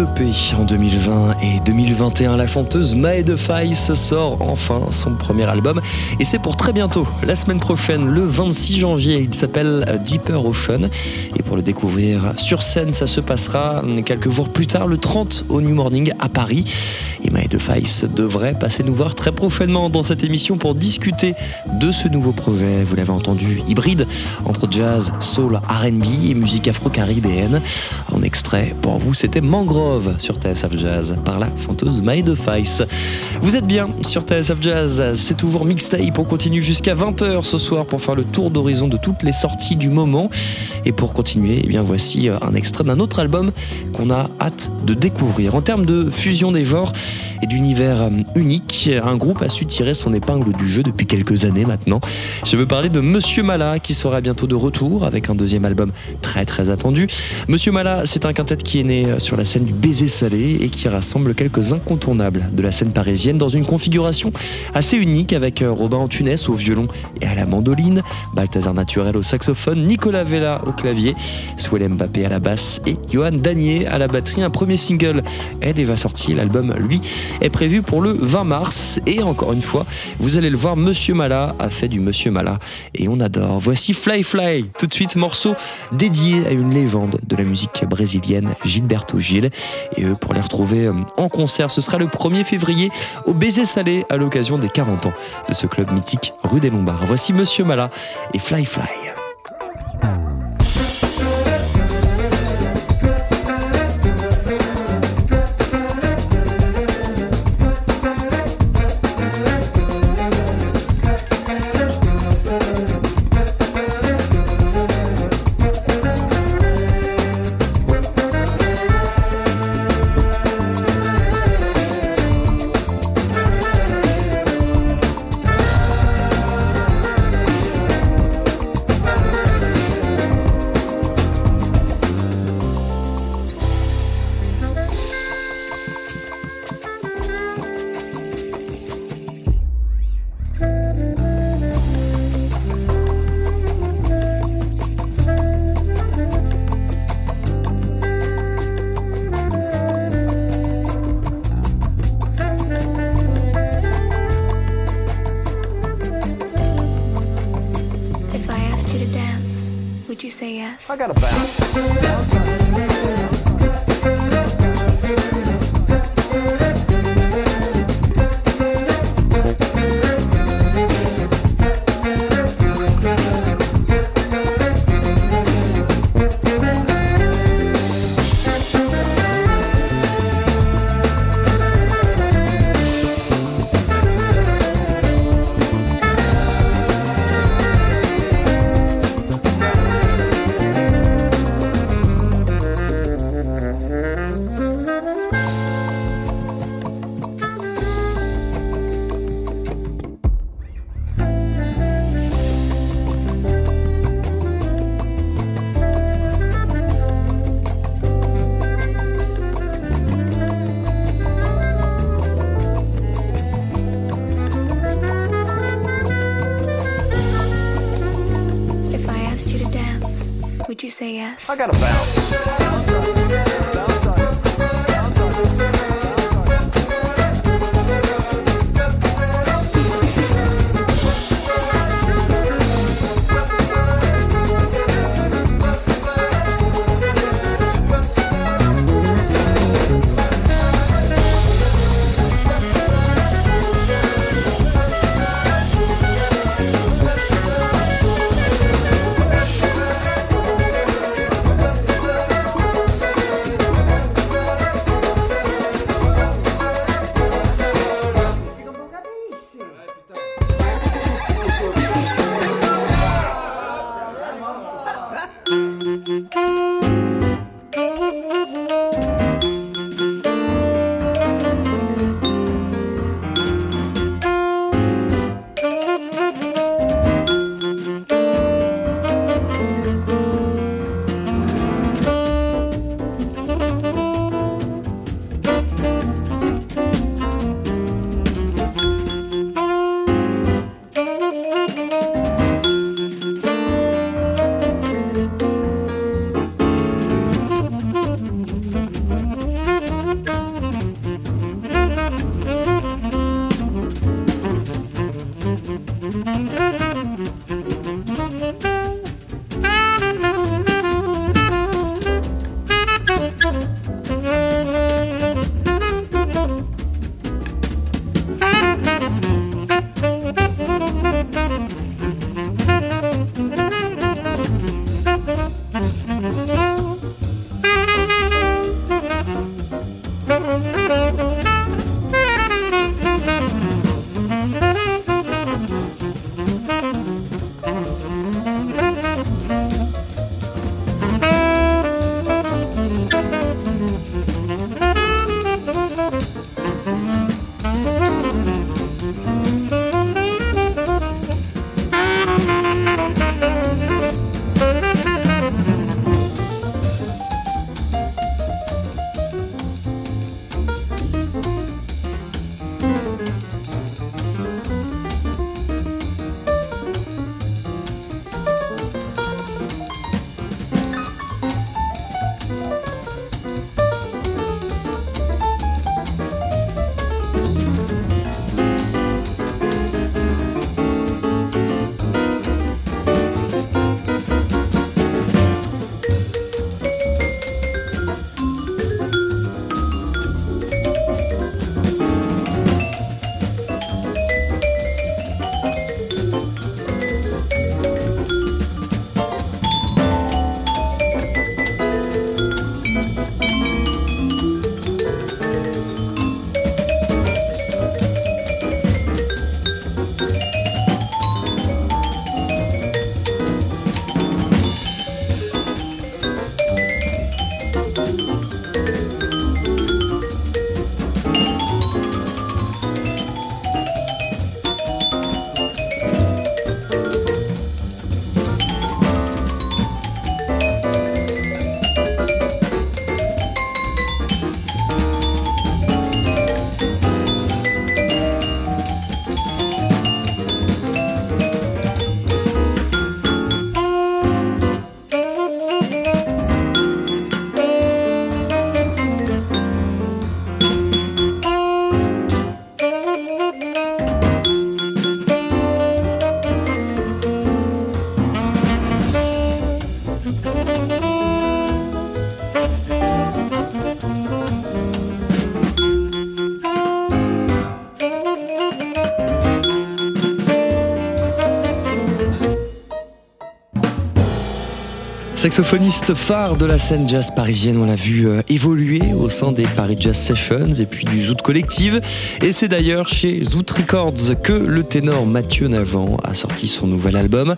EP 0.00 0.30
en 0.58 0.64
2020 0.64 1.36
et 1.42 1.60
2021, 1.66 2.36
la 2.36 2.46
chanteuse 2.46 2.94
Mae 2.94 3.22
de 3.22 3.36
sort 3.36 4.38
enfin 4.40 4.86
son 4.90 5.14
premier 5.14 5.44
album 5.44 5.80
et 6.18 6.24
c'est 6.24 6.38
pour 6.38 6.56
très 6.56 6.72
bientôt, 6.72 7.06
la 7.26 7.34
semaine 7.34 7.60
prochaine, 7.60 8.08
le 8.08 8.22
26 8.22 8.78
janvier. 8.78 9.28
Il 9.28 9.34
s'appelle 9.34 10.00
Deeper 10.04 10.46
Ocean 10.46 10.88
et 11.36 11.42
pour 11.42 11.56
le 11.56 11.62
découvrir 11.62 12.32
sur 12.36 12.62
scène, 12.62 12.92
ça 12.92 13.06
se 13.06 13.20
passera 13.20 13.82
quelques 14.06 14.30
jours 14.30 14.48
plus 14.48 14.66
tard, 14.66 14.86
le 14.86 14.96
30 14.96 15.44
au 15.48 15.60
New 15.60 15.74
Morning 15.74 16.12
à 16.18 16.28
Paris. 16.28 16.64
Et 17.24 17.30
Mae 17.30 17.46
de 17.46 17.58
devrait 18.06 18.54
passer 18.54 18.82
nous 18.82 18.94
voir 18.94 19.14
très 19.14 19.32
prochainement 19.32 19.90
dans 19.90 20.02
cette 20.02 20.24
émission 20.24 20.56
pour 20.56 20.74
discuter 20.74 21.34
de 21.72 21.90
ce 21.90 22.08
nouveau 22.08 22.32
projet. 22.32 22.84
Vous 22.84 22.96
l'avez 22.96 23.10
entendu, 23.10 23.62
hybride 23.66 24.06
entre 24.44 24.66
jazz, 24.70 25.12
soul, 25.20 25.56
R&B 25.56 26.30
et 26.30 26.34
musique 26.34 26.68
afro-caribéenne. 26.68 27.60
En 28.12 28.22
extrait 28.22 28.74
pour 28.82 28.98
vous, 28.98 29.14
c'était 29.14 29.40
Mangrove 29.40 30.14
sur 30.18 30.36
TSF 30.36 30.76
Jazz 30.76 31.16
par 31.24 31.38
la 31.38 31.48
chanteuse 31.56 32.02
Mae 32.02 32.22
de 32.22 32.34
Faiss. 32.34 32.82
Vous 33.40 33.56
êtes 33.56 33.66
bien 33.66 33.88
sur 34.02 34.22
TSF 34.22 34.60
Jazz, 34.60 35.12
c'est 35.14 35.36
toujours 35.36 35.64
mixtape. 35.64 36.18
On 36.18 36.24
continue 36.24 36.62
jusqu'à 36.62 36.94
20h 36.94 37.44
ce 37.44 37.58
soir 37.58 37.86
pour 37.86 38.00
faire 38.00 38.14
le 38.14 38.24
tour 38.24 38.50
d'horizon 38.50 38.88
de 38.88 38.96
toutes 38.96 39.22
les 39.22 39.32
sorties 39.32 39.76
du 39.76 39.90
moment. 39.90 40.30
Et 40.84 40.92
pour 40.92 41.12
continuer, 41.12 41.62
eh 41.64 41.68
bien 41.68 41.82
voici 41.82 42.28
un 42.28 42.54
extrait 42.54 42.84
d'un 42.84 43.00
autre 43.00 43.18
album 43.18 43.52
qu'on 43.92 44.10
a 44.10 44.28
hâte 44.40 44.70
de 44.84 44.94
découvrir. 44.94 45.54
En 45.54 45.62
termes 45.62 45.86
de 45.86 46.10
fusion 46.10 46.52
des 46.52 46.64
genres, 46.64 46.92
et 47.42 47.46
d'univers 47.46 48.02
euh, 48.02 48.10
unique. 48.36 48.88
Un 49.02 49.16
groupe 49.16 49.42
a 49.42 49.48
su 49.48 49.66
tirer 49.66 49.94
son 49.94 50.14
épingle 50.14 50.52
du 50.52 50.66
jeu 50.66 50.82
depuis 50.82 51.06
quelques 51.06 51.44
années 51.44 51.61
maintenant. 51.64 52.00
Je 52.44 52.56
veux 52.56 52.66
parler 52.66 52.88
de 52.88 53.00
Monsieur 53.00 53.42
Mala 53.42 53.78
qui 53.78 53.94
sera 53.94 54.20
bientôt 54.20 54.46
de 54.46 54.54
retour 54.54 55.04
avec 55.04 55.30
un 55.30 55.34
deuxième 55.34 55.64
album 55.64 55.92
très 56.20 56.44
très 56.44 56.70
attendu. 56.70 57.06
Monsieur 57.48 57.72
Mala, 57.72 58.02
c'est 58.04 58.26
un 58.26 58.32
quintet 58.32 58.56
qui 58.56 58.80
est 58.80 58.84
né 58.84 59.06
sur 59.18 59.36
la 59.36 59.44
scène 59.44 59.64
du 59.64 59.72
baiser 59.72 60.08
salé 60.08 60.58
et 60.60 60.70
qui 60.70 60.88
rassemble 60.88 61.34
quelques 61.34 61.72
incontournables 61.72 62.50
de 62.52 62.62
la 62.62 62.72
scène 62.72 62.92
parisienne 62.92 63.38
dans 63.38 63.48
une 63.48 63.64
configuration 63.66 64.32
assez 64.74 64.96
unique 64.96 65.32
avec 65.32 65.64
Robin 65.66 65.98
Antunes 65.98 66.36
au 66.48 66.54
violon 66.54 66.88
et 67.20 67.26
à 67.26 67.34
la 67.34 67.46
mandoline, 67.46 68.02
Balthazar 68.34 68.74
Naturel 68.74 69.16
au 69.16 69.22
saxophone, 69.22 69.84
Nicolas 69.84 70.24
Vella 70.24 70.62
au 70.66 70.72
clavier, 70.72 71.14
Swell 71.56 71.88
Mbappé 71.88 72.24
à 72.24 72.28
la 72.28 72.38
basse 72.38 72.80
et 72.86 72.96
Johan 73.10 73.32
Danier 73.32 73.86
à 73.86 73.98
la 73.98 74.08
batterie. 74.08 74.42
Un 74.42 74.50
premier 74.50 74.76
single 74.76 75.22
est 75.60 75.74
déjà 75.74 75.96
sorti, 75.96 76.34
l'album 76.34 76.74
lui 76.74 77.00
est 77.40 77.50
prévu 77.50 77.82
pour 77.82 78.00
le 78.00 78.12
20 78.12 78.44
mars 78.44 79.00
et 79.06 79.22
encore 79.22 79.52
une 79.52 79.62
fois, 79.62 79.86
vous 80.18 80.36
allez 80.36 80.50
le 80.50 80.56
voir, 80.56 80.76
Monsieur 80.76 81.14
Mala 81.14 81.51
a 81.58 81.68
fait 81.68 81.88
du 81.88 82.00
Monsieur 82.00 82.30
Mala 82.30 82.58
et 82.94 83.08
on 83.08 83.20
adore. 83.20 83.60
Voici 83.60 83.92
Fly 83.92 84.22
Fly, 84.22 84.66
tout 84.78 84.86
de 84.86 84.92
suite 84.92 85.16
morceau 85.16 85.54
dédié 85.92 86.46
à 86.46 86.50
une 86.50 86.70
légende 86.70 87.20
de 87.22 87.36
la 87.36 87.44
musique 87.44 87.84
brésilienne, 87.88 88.54
Gilberto 88.64 89.18
Gil. 89.18 89.50
Et 89.96 90.04
eux, 90.04 90.14
pour 90.14 90.34
les 90.34 90.40
retrouver 90.40 90.86
euh, 90.86 90.92
en 91.16 91.28
concert, 91.28 91.70
ce 91.70 91.80
sera 91.80 91.98
le 91.98 92.06
1er 92.06 92.44
février 92.44 92.90
au 93.26 93.34
Baiser 93.34 93.64
Salé 93.64 94.04
à 94.10 94.16
l'occasion 94.16 94.58
des 94.58 94.68
40 94.68 95.06
ans 95.06 95.12
de 95.48 95.54
ce 95.54 95.66
club 95.66 95.92
mythique 95.92 96.32
rue 96.42 96.60
des 96.60 96.70
Lombards. 96.70 97.04
Voici 97.06 97.32
Monsieur 97.32 97.64
Mala 97.64 97.90
et 98.34 98.38
Fly 98.38 98.64
Fly. 98.64 98.84
I 221.52 221.56
gotta 221.56 221.78
bounce. 221.78 222.21
Saxophoniste 475.42 476.14
phare 476.14 476.54
de 476.54 476.66
la 476.66 476.78
scène 476.78 477.08
jazz 477.08 477.31
parisienne, 477.42 477.78
on 477.78 477.86
l'a 477.86 477.96
vu 477.96 478.28
euh, 478.28 478.40
évoluer 478.48 479.00
au 479.18 479.28
sein 479.28 479.50
des 479.50 479.66
Paris 479.66 479.96
Jazz 479.98 480.16
Sessions 480.16 480.74
et 480.74 480.86
puis 480.86 481.04
du 481.04 481.20
Zoot 481.20 481.42
Collective. 481.42 482.00
Et 482.40 482.52
c'est 482.52 482.68
d'ailleurs 482.68 483.08
chez 483.08 483.42
Zoot 483.42 483.68
Records 483.68 484.40
que 484.44 484.52
le 484.52 484.84
ténor 484.84 485.26
Mathieu 485.26 485.66
Navant 485.66 486.18
a 486.22 486.34
sorti 486.34 486.68
son 486.68 486.86
nouvel 486.86 487.16
album. 487.16 487.56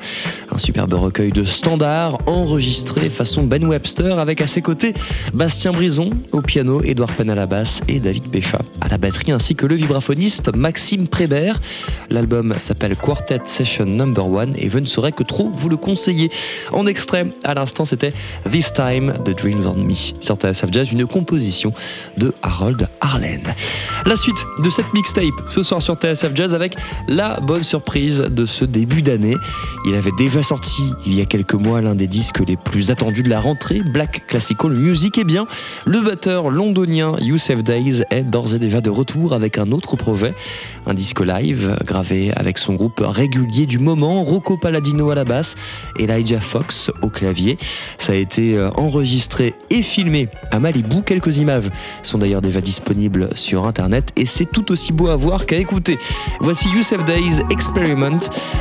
Un 0.50 0.56
superbe 0.56 0.94
recueil 0.94 1.32
de 1.32 1.44
standards 1.44 2.16
enregistré 2.26 3.10
façon 3.10 3.42
Ben 3.42 3.62
Webster 3.62 4.18
avec 4.18 4.40
à 4.40 4.46
ses 4.46 4.62
côtés 4.62 4.94
Bastien 5.34 5.72
Brison 5.72 6.08
au 6.32 6.40
piano, 6.40 6.82
Édouard 6.82 7.12
Penn 7.12 7.28
à 7.28 7.34
la 7.34 7.44
basse 7.44 7.82
et 7.86 8.00
David 8.00 8.30
Pécha 8.30 8.60
à 8.80 8.88
la 8.88 8.96
batterie 8.96 9.32
ainsi 9.32 9.54
que 9.54 9.66
le 9.66 9.74
vibraphoniste 9.74 10.56
Maxime 10.56 11.08
Prébert. 11.08 11.60
L'album 12.08 12.54
s'appelle 12.56 12.96
Quartet 12.96 13.40
Session 13.44 13.84
Number 13.84 14.26
One 14.30 14.54
et 14.56 14.70
je 14.70 14.78
ne 14.78 14.86
saurais 14.86 15.12
que 15.12 15.24
trop 15.24 15.50
vous 15.50 15.68
le 15.68 15.76
conseiller. 15.76 16.30
En 16.72 16.86
extrait 16.86 17.26
à 17.44 17.52
l'instant, 17.52 17.84
c'était 17.84 18.14
This 18.50 18.72
Time 18.72 19.12
The 19.26 19.36
Dreams 19.36 19.73
on 19.74 19.84
Me 19.84 19.94
Jazz, 20.72 20.92
une 20.92 21.06
composition 21.06 21.72
de 22.16 22.32
Harold 22.42 22.88
Arlen. 23.00 23.42
La 24.06 24.16
suite 24.16 24.44
de 24.62 24.70
cette 24.70 24.92
mixtape 24.92 25.24
ce 25.46 25.62
soir 25.62 25.82
sur 25.82 25.94
TSF 25.94 26.32
Jazz 26.34 26.54
avec 26.54 26.74
la 27.08 27.40
bonne 27.40 27.62
surprise 27.62 28.18
de 28.18 28.44
ce 28.44 28.64
début 28.64 29.02
d'année. 29.02 29.36
Il 29.86 29.94
avait 29.94 30.12
déjà 30.16 30.42
sorti 30.42 30.92
il 31.06 31.14
y 31.14 31.20
a 31.20 31.24
quelques 31.24 31.54
mois 31.54 31.80
l'un 31.80 31.94
des 31.94 32.06
disques 32.06 32.40
les 32.46 32.56
plus 32.56 32.90
attendus 32.90 33.22
de 33.22 33.30
la 33.30 33.40
rentrée, 33.40 33.82
Black 33.82 34.26
Classical 34.26 34.72
Music. 34.72 35.18
Eh 35.18 35.24
bien, 35.24 35.46
le 35.86 36.00
batteur 36.00 36.50
londonien 36.50 37.16
Youssef 37.20 37.62
Days 37.62 38.02
est 38.10 38.22
d'ores 38.22 38.54
et 38.54 38.58
déjà 38.58 38.80
de 38.80 38.90
retour 38.90 39.32
avec 39.32 39.58
un 39.58 39.70
autre 39.72 39.96
projet, 39.96 40.34
un 40.86 40.94
disque 40.94 41.20
live 41.20 41.76
gravé 41.84 42.32
avec 42.34 42.58
son 42.58 42.74
groupe 42.74 43.02
régulier 43.04 43.66
du 43.66 43.78
moment, 43.78 44.22
Rocco 44.22 44.56
Palladino 44.56 45.10
à 45.10 45.14
la 45.14 45.24
basse 45.24 45.54
et 45.98 46.04
Elijah 46.04 46.40
Fox 46.40 46.90
au 47.02 47.08
clavier. 47.08 47.58
Ça 47.98 48.12
a 48.12 48.16
été 48.16 48.54
euh, 48.54 48.70
enregistré 48.76 49.54
et 49.70 49.82
filmé 49.82 50.28
à 50.50 50.58
Malibu. 50.60 51.02
Quelques 51.02 51.38
images 51.38 51.70
sont 52.02 52.18
d'ailleurs 52.18 52.40
déjà 52.40 52.60
disponibles 52.60 53.30
sur 53.34 53.66
internet 53.66 54.10
et 54.16 54.26
c'est 54.26 54.46
tout 54.46 54.70
aussi 54.72 54.92
beau 54.92 55.08
à 55.08 55.16
voir 55.16 55.46
qu'à 55.46 55.56
écouter. 55.56 55.98
Voici 56.40 56.68
Youssef 56.70 57.04
Days 57.04 57.40
Experiment 57.50 58.20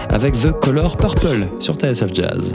avec 0.10 0.34
The 0.34 0.52
Color 0.52 0.98
Purple 0.98 1.48
sur 1.60 1.76
TSF 1.76 2.14
Jazz. 2.14 2.54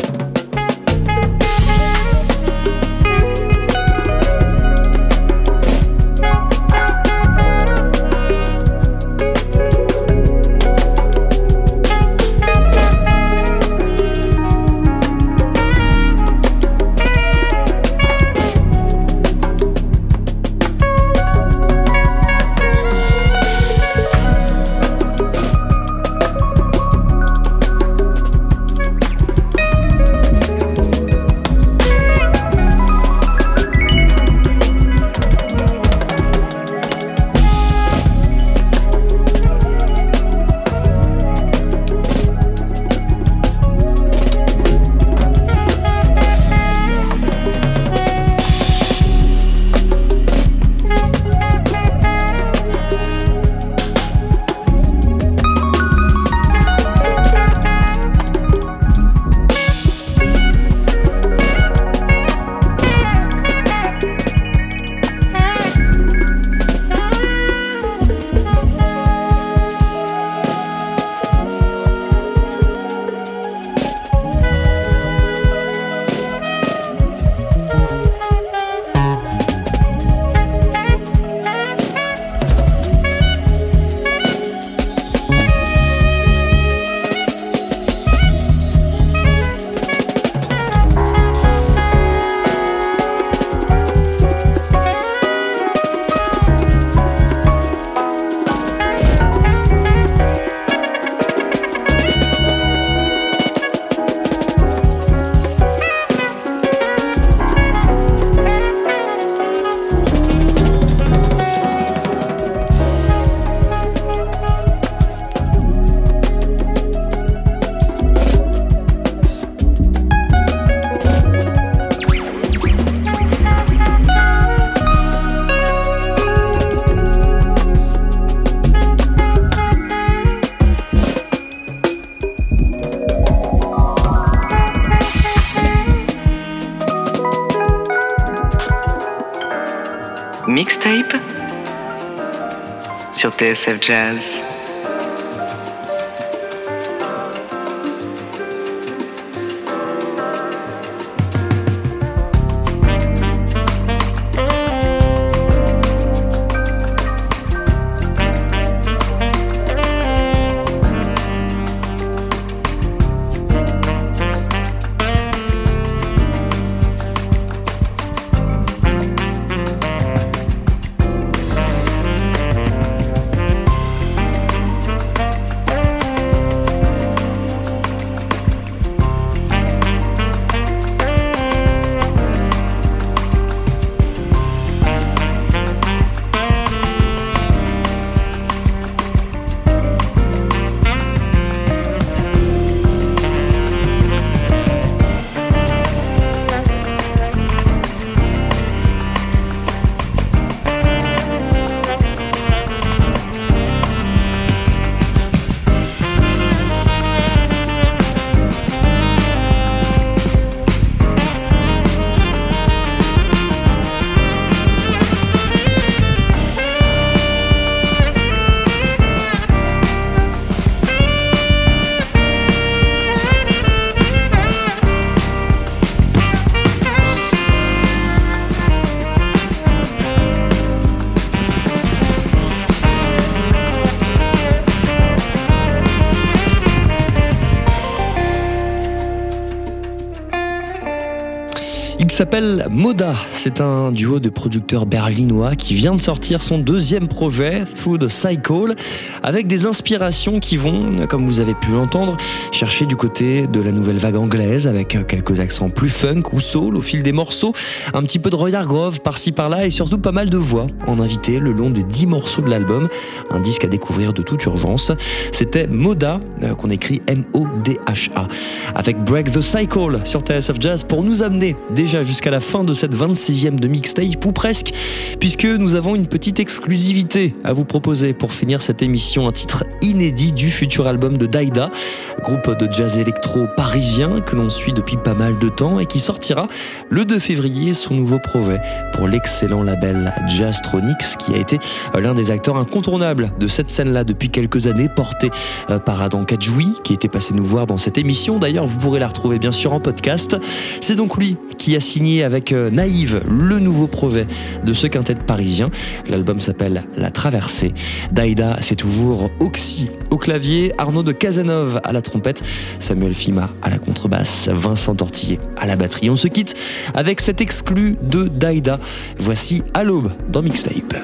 TSF 143.26 143.80
Jazz. 143.80 144.47
S'appelle 242.18 242.66
Moda. 242.72 243.14
C'est 243.30 243.60
un 243.60 243.92
duo 243.92 244.18
de 244.18 244.28
producteurs 244.28 244.86
berlinois 244.86 245.54
qui 245.54 245.74
vient 245.74 245.94
de 245.94 246.02
sortir 246.02 246.42
son 246.42 246.58
deuxième 246.58 247.06
projet, 247.06 247.62
Through 247.76 248.00
the 248.00 248.08
Cycle, 248.08 248.74
avec 249.22 249.46
des 249.46 249.66
inspirations 249.66 250.40
qui 250.40 250.56
vont, 250.56 250.90
comme 251.08 251.26
vous 251.26 251.38
avez 251.38 251.54
pu 251.54 251.70
l'entendre, 251.70 252.16
chercher 252.50 252.86
du 252.86 252.96
côté 252.96 253.46
de 253.46 253.60
la 253.60 253.70
nouvelle 253.70 253.98
vague 253.98 254.16
anglaise 254.16 254.66
avec 254.66 254.98
quelques 255.06 255.38
accents 255.38 255.70
plus 255.70 255.90
funk 255.90 256.22
ou 256.32 256.40
soul 256.40 256.74
au 256.74 256.82
fil 256.82 257.04
des 257.04 257.12
morceaux, 257.12 257.52
un 257.94 258.02
petit 258.02 258.18
peu 258.18 258.30
de 258.30 258.34
Roy 258.34 258.52
Hargrove 258.52 258.98
par-ci 258.98 259.30
par-là 259.30 259.66
et 259.66 259.70
surtout 259.70 259.98
pas 259.98 260.10
mal 260.10 260.28
de 260.28 260.38
voix 260.38 260.66
en 260.88 260.98
invité 260.98 261.38
le 261.38 261.52
long 261.52 261.70
des 261.70 261.84
dix 261.84 262.08
morceaux 262.08 262.42
de 262.42 262.50
l'album. 262.50 262.88
Un 263.30 263.38
disque 263.38 263.64
à 263.64 263.68
découvrir 263.68 264.12
de 264.12 264.22
toute 264.22 264.44
urgence. 264.44 264.90
C'était 265.30 265.68
Moda, 265.68 266.18
euh, 266.42 266.56
qu'on 266.56 266.70
écrit 266.70 267.00
M-O-D-H-A, 267.06 268.26
avec 268.74 269.04
Break 269.04 269.30
the 269.30 269.40
Cycle 269.40 270.00
sur 270.02 270.22
TSF 270.22 270.56
Jazz 270.58 270.82
pour 270.82 271.04
nous 271.04 271.22
amener 271.22 271.54
déjà 271.70 272.02
jusqu'à 272.08 272.30
la 272.30 272.40
fin 272.40 272.64
de 272.64 272.72
cette 272.72 272.96
26e 272.96 273.60
de 273.60 273.68
mixtape 273.68 274.24
ou 274.24 274.32
presque, 274.32 274.72
puisque 275.20 275.44
nous 275.44 275.74
avons 275.74 275.94
une 275.94 276.06
petite 276.06 276.40
exclusivité 276.40 277.34
à 277.44 277.52
vous 277.52 277.66
proposer 277.66 278.14
pour 278.14 278.32
finir 278.32 278.62
cette 278.62 278.82
émission, 278.82 279.28
un 279.28 279.32
titre 279.32 279.64
inédit 279.82 280.32
du 280.32 280.50
futur 280.50 280.86
album 280.86 281.18
de 281.18 281.26
Daida, 281.26 281.70
groupe 282.22 282.58
de 282.58 282.72
jazz 282.72 282.96
électro 282.96 283.46
parisien 283.56 284.20
que 284.20 284.36
l'on 284.36 284.48
suit 284.48 284.72
depuis 284.72 284.96
pas 284.96 285.12
mal 285.12 285.38
de 285.38 285.50
temps 285.50 285.78
et 285.80 285.84
qui 285.84 286.00
sortira 286.00 286.48
le 286.88 287.04
2 287.04 287.18
février 287.18 287.74
son 287.74 287.92
nouveau 287.94 288.18
projet 288.18 288.58
pour 288.94 289.06
l'excellent 289.06 289.62
label 289.62 290.14
Jazztronics 290.28 291.18
qui 291.18 291.34
a 291.34 291.36
été 291.36 291.58
l'un 291.94 292.14
des 292.14 292.30
acteurs 292.30 292.56
incontournables 292.56 293.32
de 293.38 293.48
cette 293.48 293.68
scène-là 293.68 294.04
depuis 294.04 294.30
quelques 294.30 294.66
années, 294.66 294.88
porté 294.88 295.30
euh, 295.68 295.78
par 295.78 296.00
Adam 296.00 296.24
Kadjoui 296.24 296.74
qui 296.84 296.94
était 296.94 297.08
passé 297.08 297.34
nous 297.34 297.44
voir 297.44 297.66
dans 297.66 297.76
cette 297.76 297.98
émission. 297.98 298.38
D'ailleurs, 298.38 298.66
vous 298.66 298.78
pourrez 298.78 298.98
la 298.98 299.08
retrouver 299.08 299.38
bien 299.38 299.52
sûr 299.52 299.74
en 299.74 299.80
podcast. 299.80 300.36
C'est 300.80 300.96
donc 300.96 301.18
lui 301.18 301.36
qui 301.58 301.76
a 301.76 301.80
signé 301.80 302.24
avec 302.24 302.52
euh, 302.52 302.70
Naïve 302.70 303.20
le 303.28 303.58
nouveau 303.58 303.86
projet 303.86 304.26
de 304.64 304.72
ce 304.72 304.86
quintet 304.86 305.16
parisien. 305.16 305.70
L'album 306.08 306.40
s'appelle 306.40 306.84
La 306.96 307.10
Traversée. 307.10 307.74
Daïda, 308.12 308.58
c'est 308.60 308.76
toujours 308.76 309.30
Oxy 309.40 309.86
au 310.10 310.16
clavier, 310.16 310.72
Arnaud 310.78 311.02
de 311.02 311.12
Cazenove 311.12 311.80
à 311.84 311.92
la 311.92 312.00
trompette, 312.00 312.42
Samuel 312.78 313.14
Fima 313.14 313.50
à 313.62 313.70
la 313.70 313.78
contrebasse, 313.78 314.48
Vincent 314.52 314.94
Tortillé 314.94 315.38
à 315.56 315.66
la 315.66 315.76
batterie. 315.76 316.08
On 316.08 316.16
se 316.16 316.28
quitte 316.28 316.54
avec 316.94 317.20
cet 317.20 317.40
exclu 317.40 317.96
de 318.02 318.24
Daïda. 318.28 318.78
Voici 319.18 319.62
à 319.74 319.84
l'aube 319.84 320.12
dans 320.30 320.42
Mixtape. 320.42 320.94